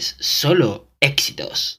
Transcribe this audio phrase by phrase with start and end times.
[0.00, 1.77] solo éxitos.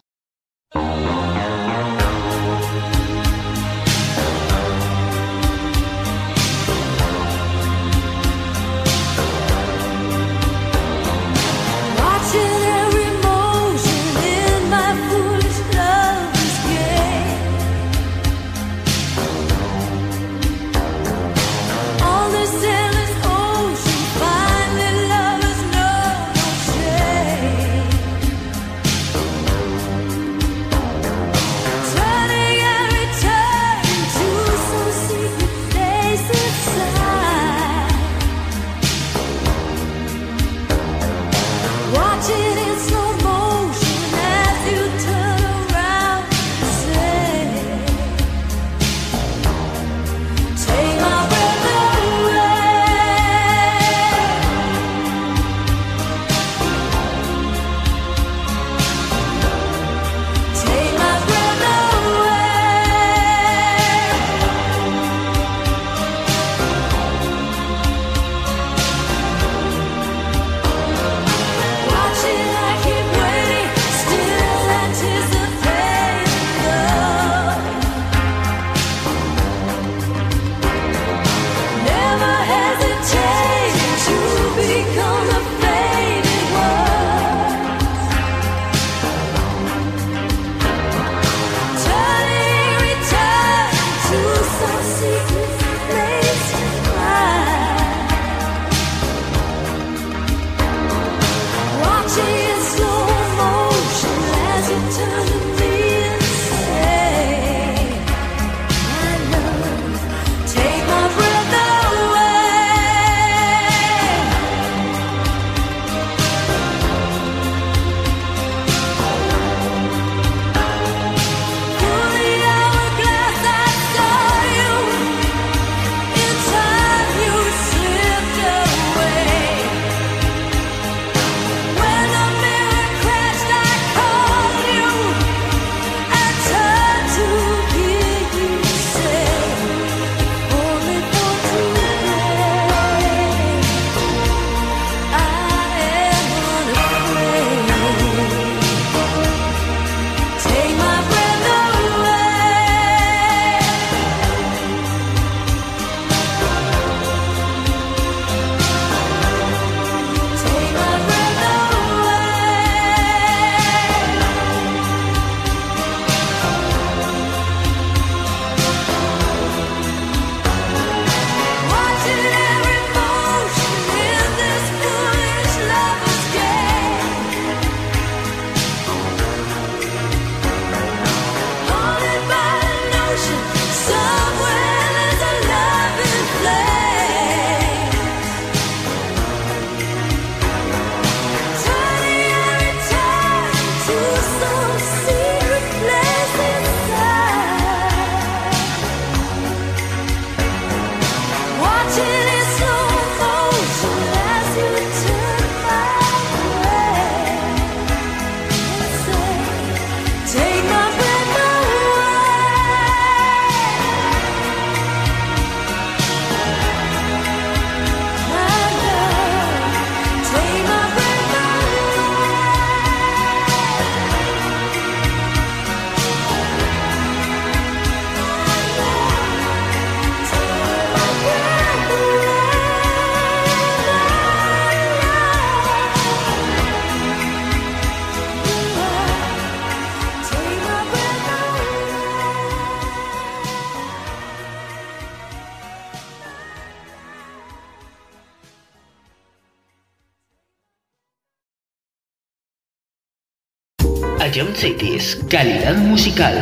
[254.60, 256.36] Cities, calidad musical.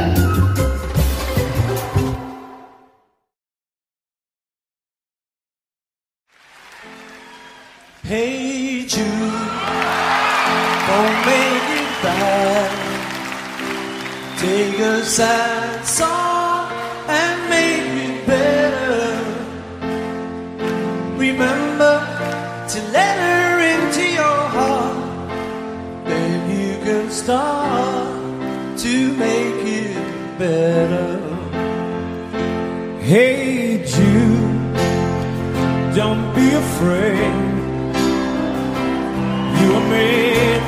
[8.01, 8.47] Hey
[30.37, 31.19] better.
[33.01, 34.75] Hey, Jude,
[35.95, 37.33] don't be afraid.
[39.59, 40.66] You are made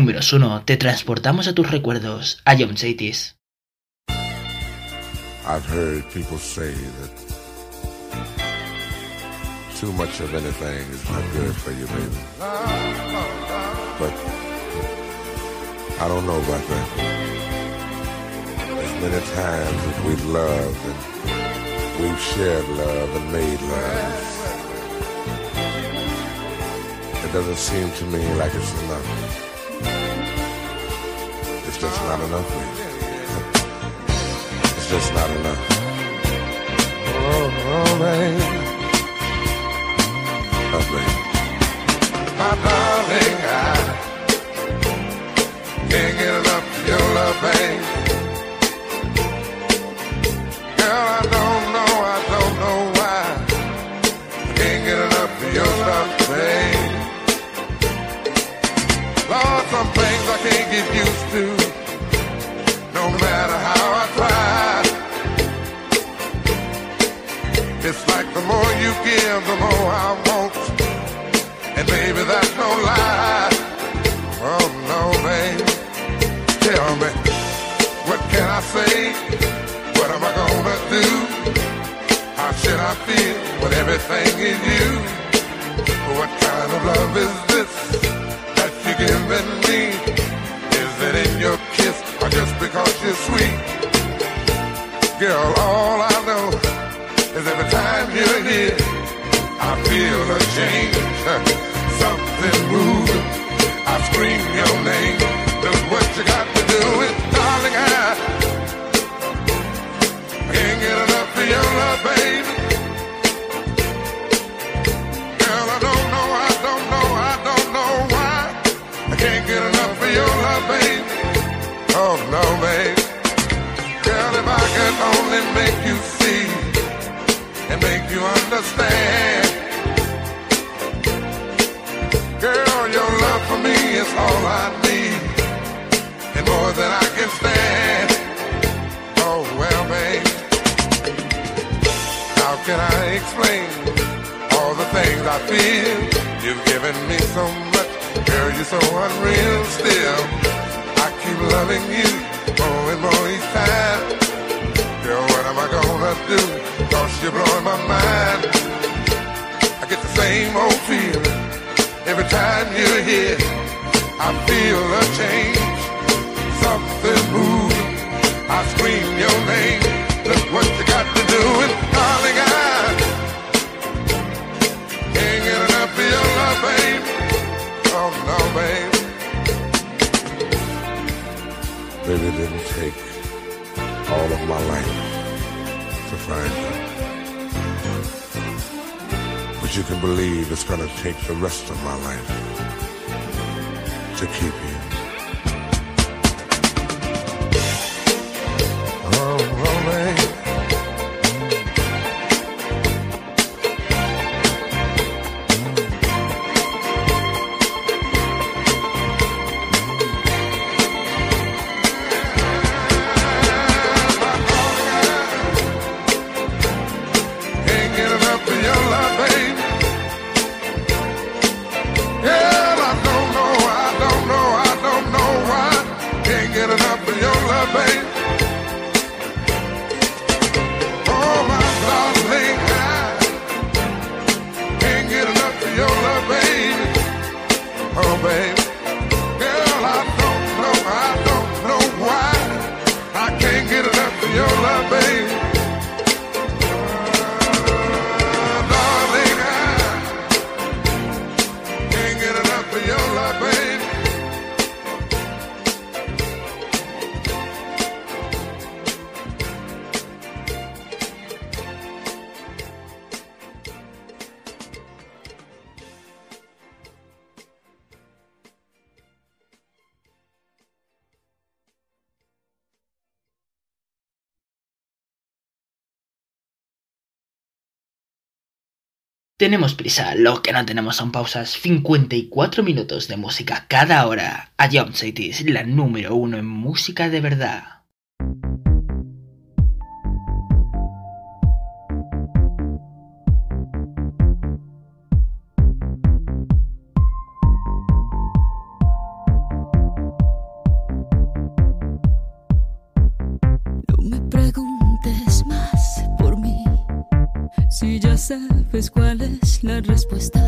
[0.00, 0.64] Números 1.
[0.64, 2.40] Te transportamos a tus recuerdos.
[2.46, 3.36] A John Satis.
[5.46, 7.10] I've heard people say that
[9.78, 12.16] too much of anything is not good for you, baby.
[13.98, 14.14] But
[16.00, 16.88] I don't know about that.
[18.80, 20.96] As many times as we've loved and
[22.00, 24.14] we've shared love and made love,
[27.22, 29.49] it doesn't seem to me like it's enough.
[32.10, 32.50] not enough.
[34.76, 35.62] It's just not enough.
[37.06, 38.48] Oh, oh baby.
[40.74, 40.84] Oh.
[42.40, 43.79] My darling, I
[71.86, 73.48] Baby, that's no lie.
[74.42, 75.00] Oh no.
[76.66, 77.10] Tell me,
[78.08, 79.12] what can I say?
[79.96, 81.06] What am I gonna do?
[82.36, 84.88] How should I feel when everything is you?
[86.18, 87.72] What kind of love is this
[88.56, 89.82] that you're giving me?
[90.82, 93.58] Is it in your kiss or just because you're sweet?
[95.18, 96.46] Girl, all I know
[97.38, 98.79] is every time you're here
[99.88, 100.96] feel a change,
[102.00, 103.24] something moving.
[103.86, 105.18] I scream your name.
[105.64, 107.74] Look what you got to do, it, darling.
[107.76, 107.82] I
[110.52, 112.52] can't get enough of your love, baby.
[115.40, 118.38] Girl, I don't know, I don't know, I don't know why.
[119.12, 121.10] I can't get enough of your love, baby.
[122.02, 123.02] Oh no, baby.
[124.06, 126.44] Girl, if I could only make you see
[127.70, 129.49] and make you understand.
[134.16, 135.20] all I need
[136.36, 138.08] and more than I can stand.
[139.18, 140.26] Oh well, babe,
[142.40, 143.68] how can I explain
[144.56, 145.98] all the things I feel?
[146.44, 147.44] You've given me so
[147.74, 147.90] much,
[148.26, 149.64] girl, you're so unreal.
[149.78, 150.20] Still,
[151.04, 152.10] I keep loving you
[152.58, 154.02] more and more each time.
[155.04, 156.40] Girl, what am I gonna do?
[156.90, 158.42] Cause you're blowing my mind.
[159.82, 161.50] I get the same old feeling
[162.06, 163.59] every time you're here.
[164.22, 165.56] I feel a change,
[166.60, 167.90] something moving.
[168.50, 169.80] I scream your name.
[170.28, 172.52] Look what you got to do, and darling, I
[175.14, 177.04] can't get enough of your love, babe.
[177.96, 178.92] Oh no, babe.
[182.06, 182.98] Baby, it didn't take
[184.10, 184.94] all of my life
[186.10, 186.72] to find you.
[189.62, 192.28] But you can believe it's gonna take the rest of my life
[194.20, 194.69] to keep you.
[279.40, 281.48] Tenemos prisa, lo que no tenemos son pausas.
[281.52, 284.50] 54 minutos de música cada hora.
[284.58, 287.79] A Jump Cities, la número uno en música de verdad.
[309.62, 310.39] La respuesta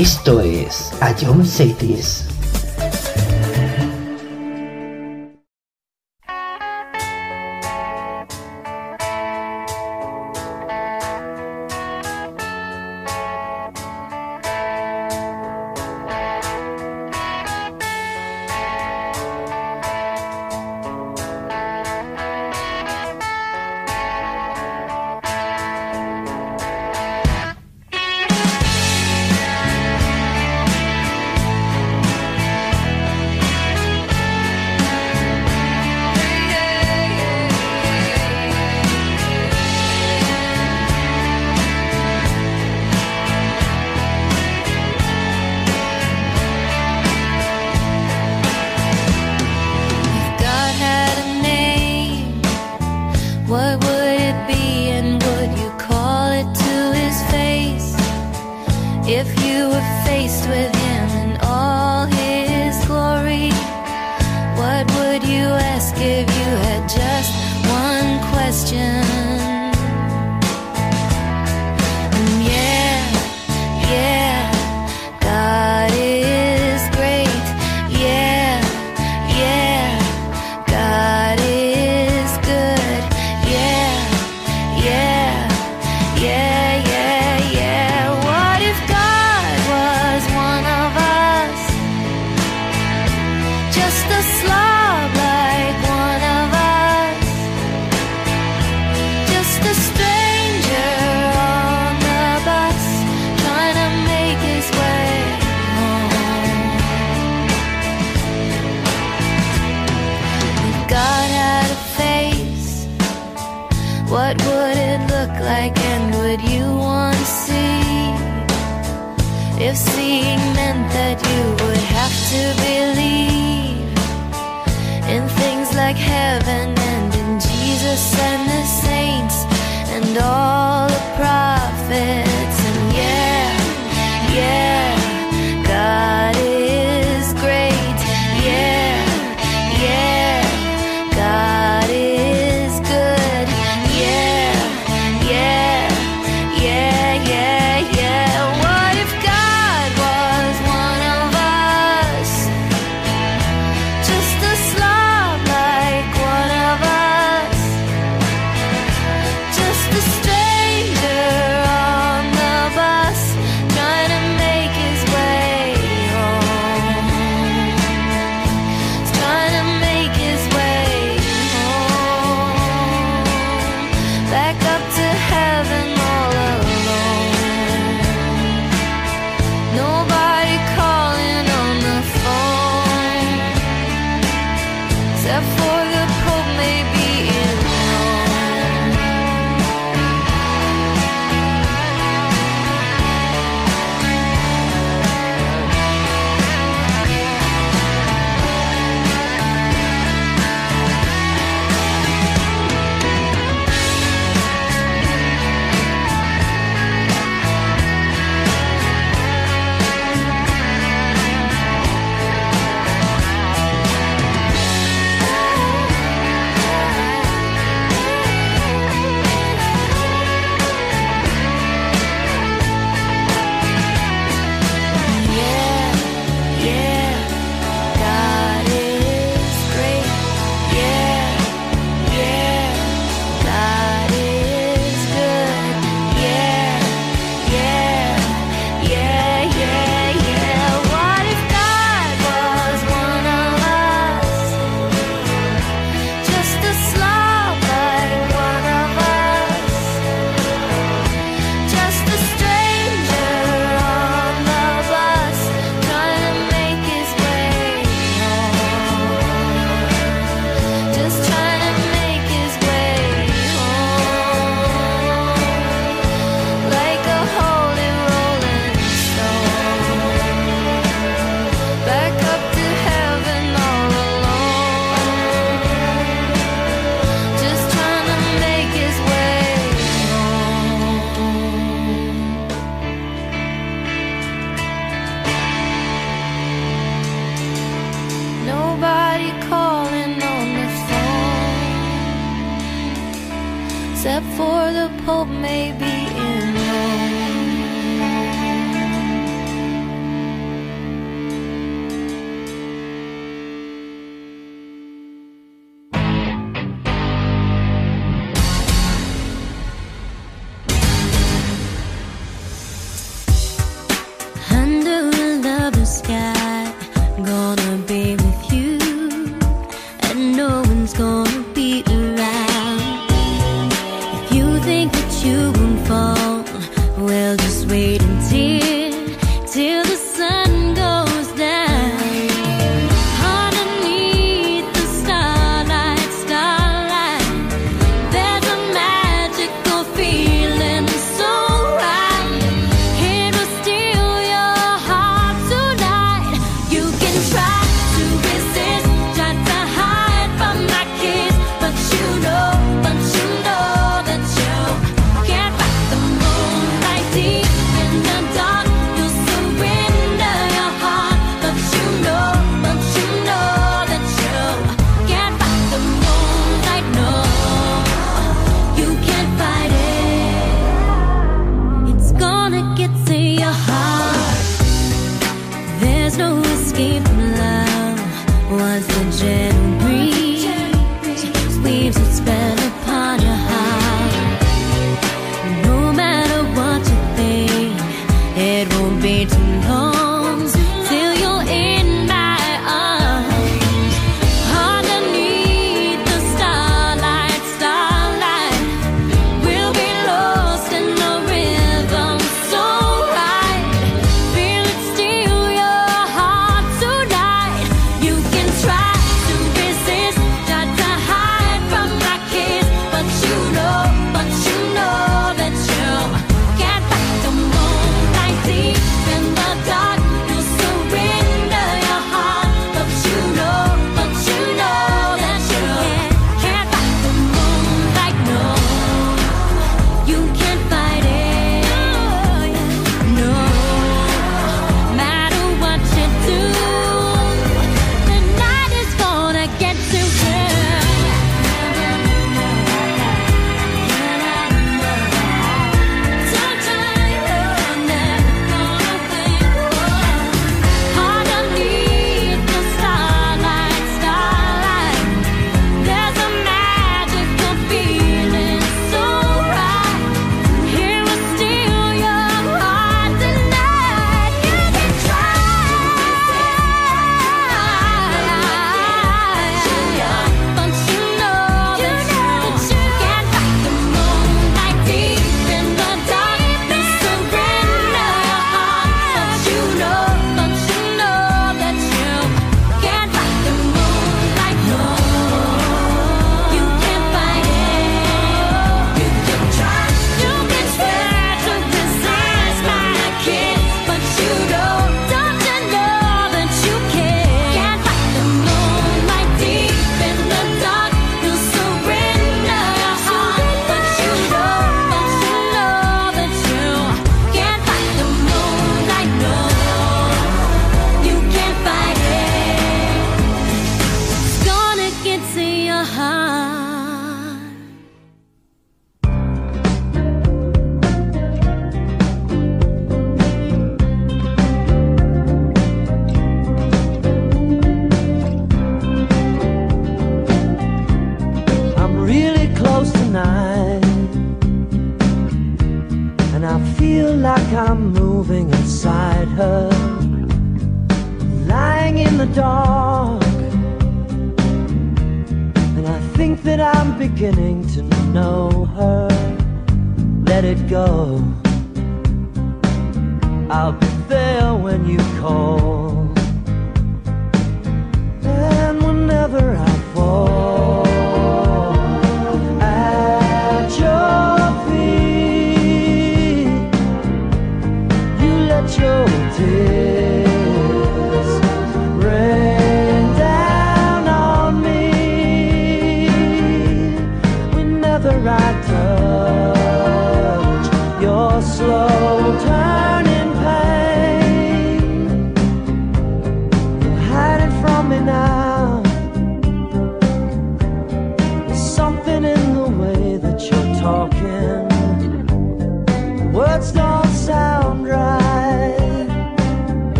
[0.00, 2.29] Esto es A John Cities.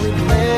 [0.00, 0.57] How made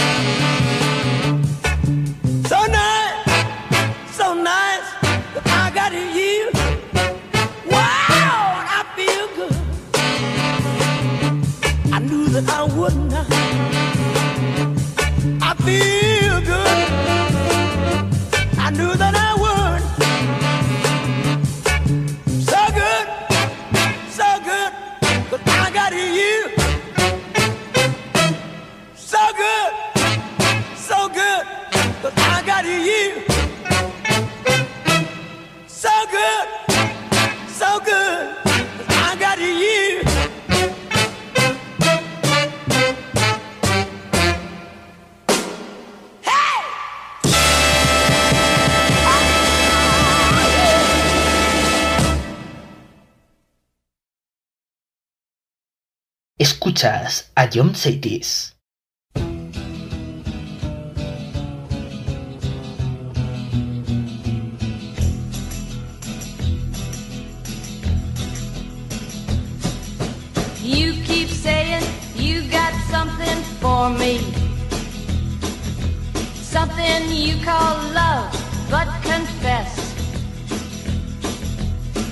[56.71, 58.53] Escuchas a John Saitis.
[70.63, 71.83] You keep saying
[72.15, 74.19] you got something for me.
[76.35, 78.31] Something you call love,
[78.69, 79.77] but confess.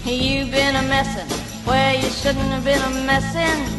[0.06, 1.30] You've been a messin'
[1.66, 3.79] where you shouldn't have been a messin'.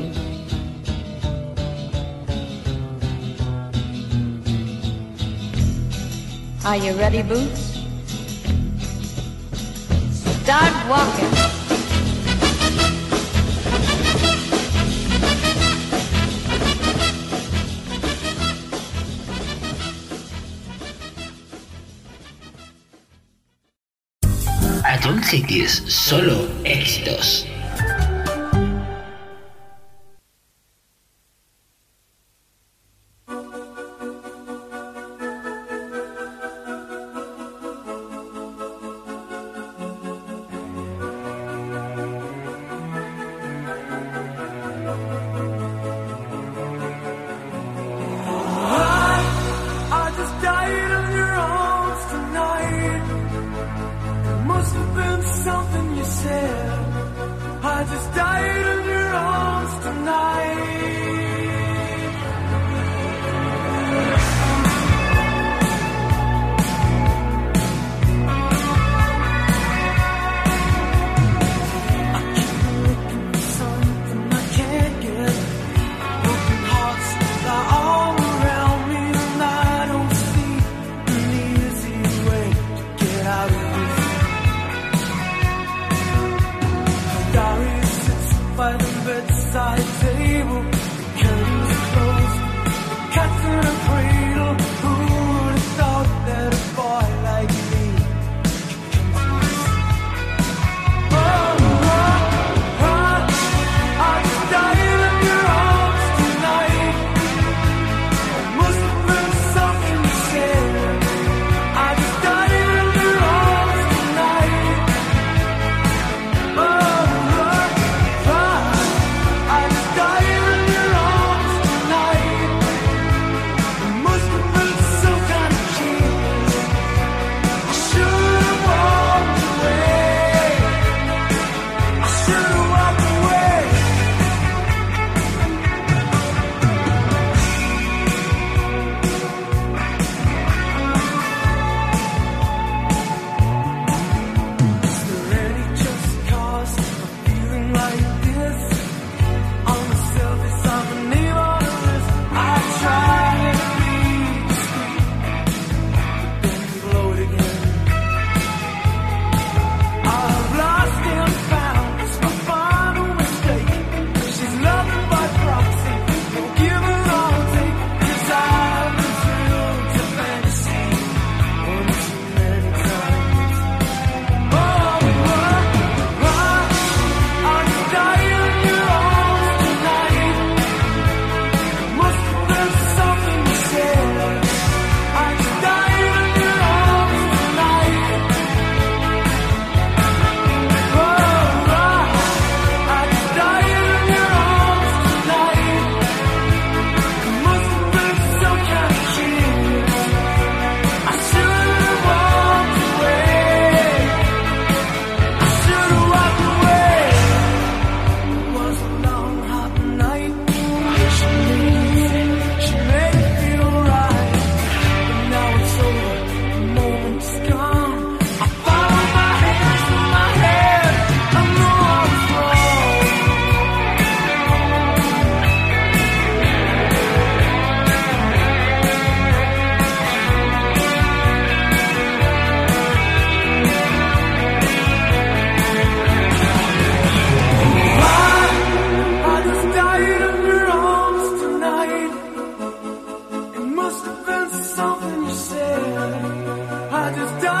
[6.63, 7.79] Are you ready, Boots?
[10.43, 11.25] Start walking.
[24.85, 27.50] A John Cities, solo éxitos.
[247.15, 247.60] just die.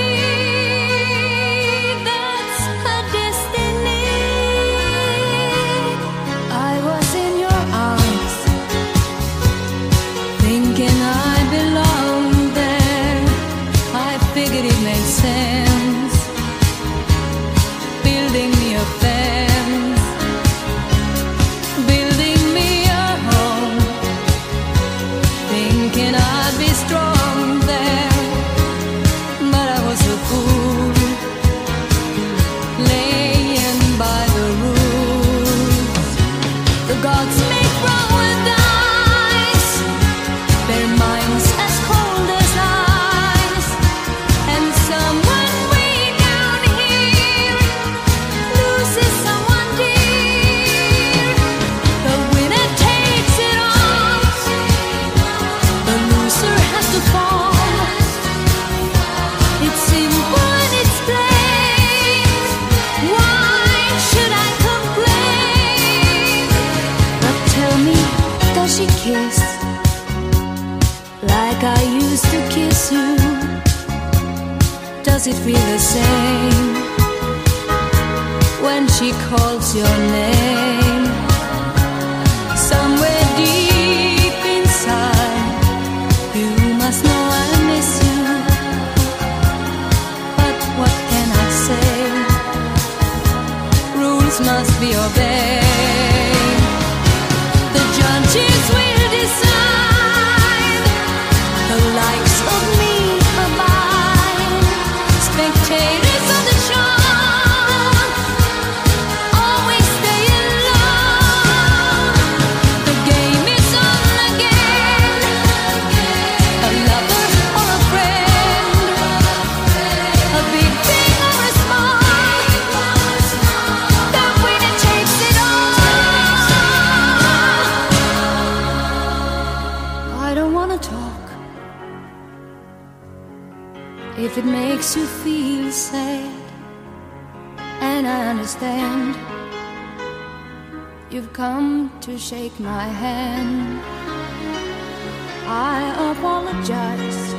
[146.51, 147.33] apologize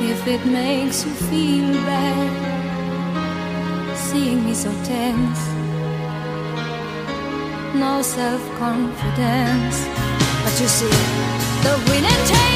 [0.00, 2.46] if it makes you feel bad
[3.96, 5.42] seeing me so tense.
[7.74, 9.86] No self confidence,
[10.42, 10.96] but you see,
[11.62, 12.26] the winning.
[12.26, 12.55] takes.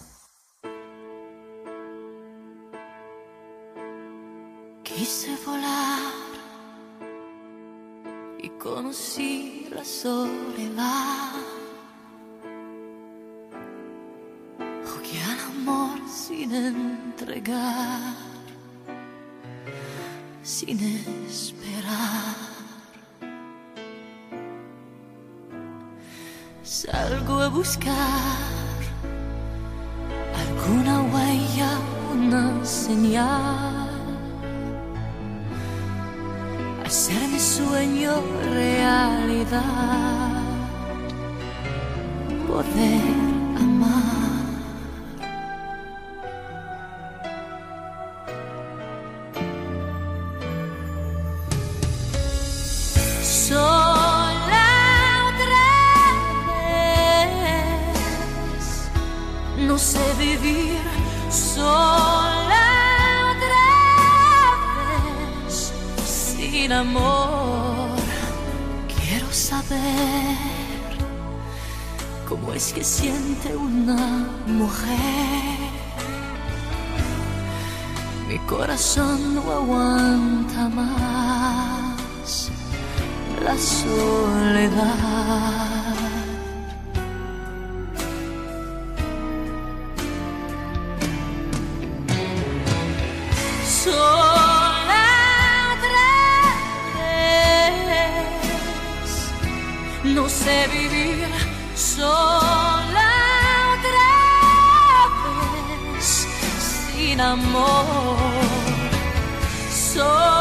[8.91, 11.31] si la soledad
[15.01, 18.13] que al amor sin entregar,
[20.43, 20.79] sin
[21.27, 22.35] esperar.
[26.63, 28.77] Salgo a buscar
[30.35, 31.71] alguna huella,
[32.13, 33.80] una señal.
[36.91, 38.21] hacer mi sueño
[38.53, 40.43] realidad.
[42.49, 43.30] Poder
[72.73, 75.57] que siente una mujer.
[78.27, 82.51] Mi corazón no aguanta más
[83.43, 84.61] la soledad.
[107.21, 108.17] amor.
[109.69, 110.40] Soy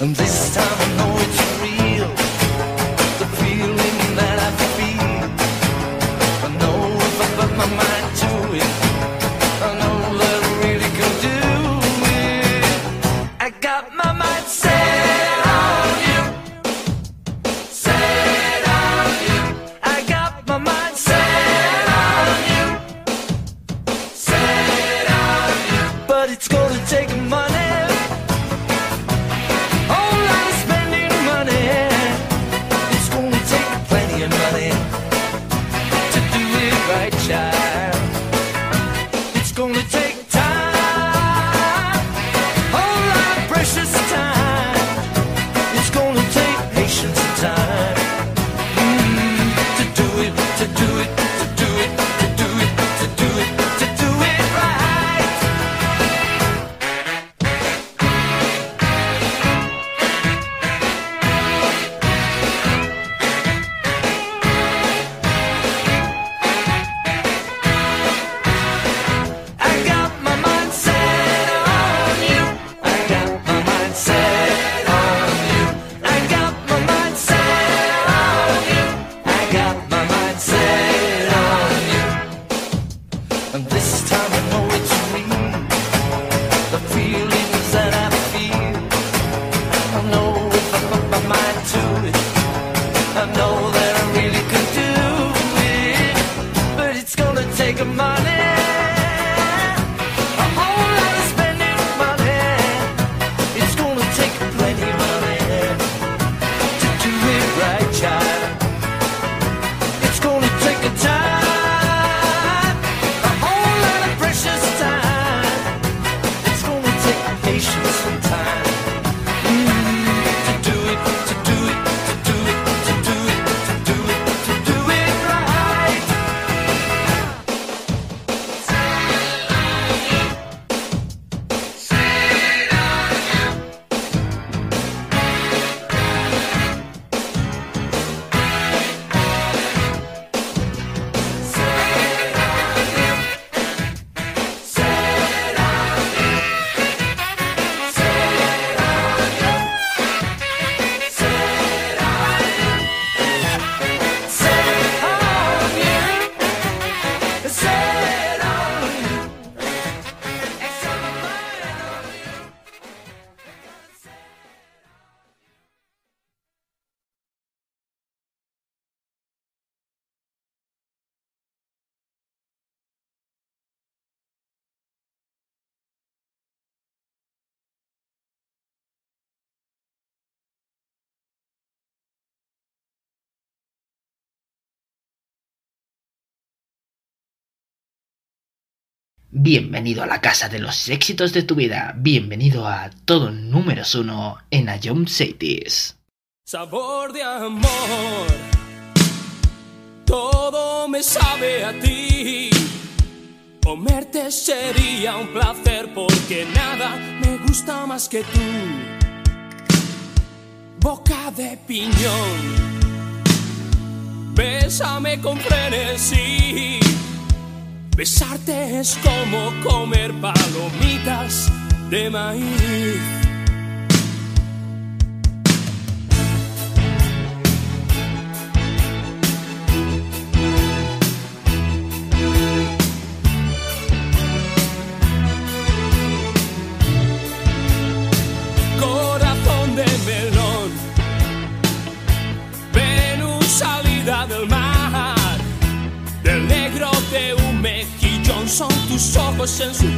[0.00, 0.67] This time
[189.50, 191.94] Bienvenido a la casa de los éxitos de tu vida.
[191.96, 195.96] Bienvenido a todo número uno en Ayom Cities.
[196.44, 198.26] Sabor de amor.
[200.04, 202.50] Todo me sabe a ti.
[203.64, 208.40] Comerte sería un placer porque nada me gusta más que tú.
[210.78, 212.68] Boca de piñón.
[214.34, 216.27] Bésame con frenesí
[217.98, 221.50] Besarte es como comer palomitas
[221.90, 223.27] de maíz.
[249.48, 249.97] 生疏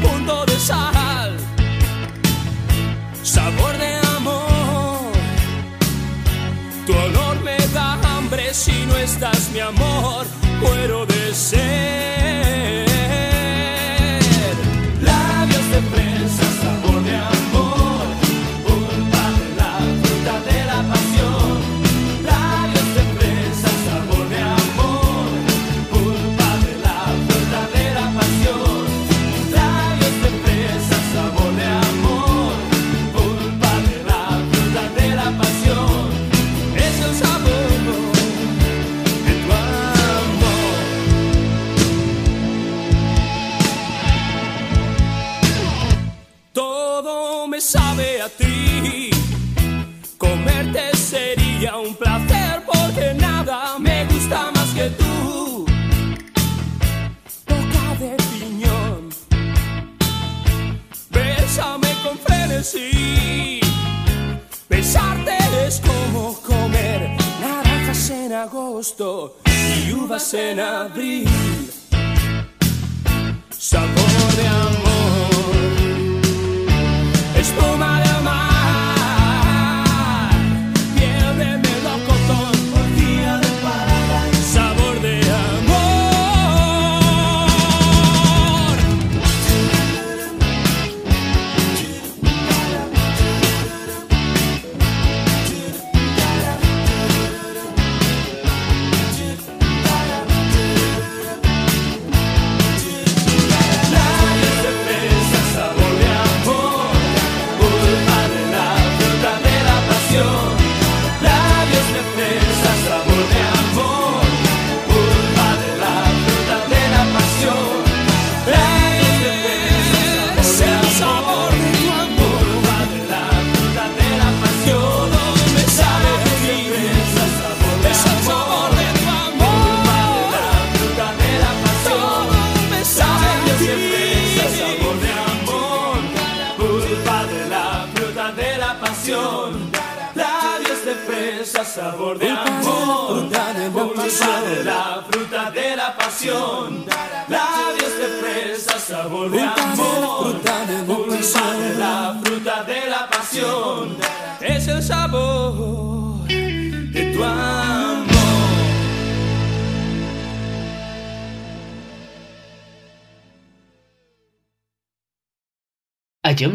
[69.01, 70.39] αυτό η Ιούβα σε
[73.59, 73.89] Σαν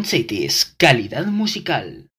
[0.06, 2.12] A John Cities, calidad musical.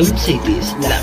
[0.00, 0.98] John Cities, la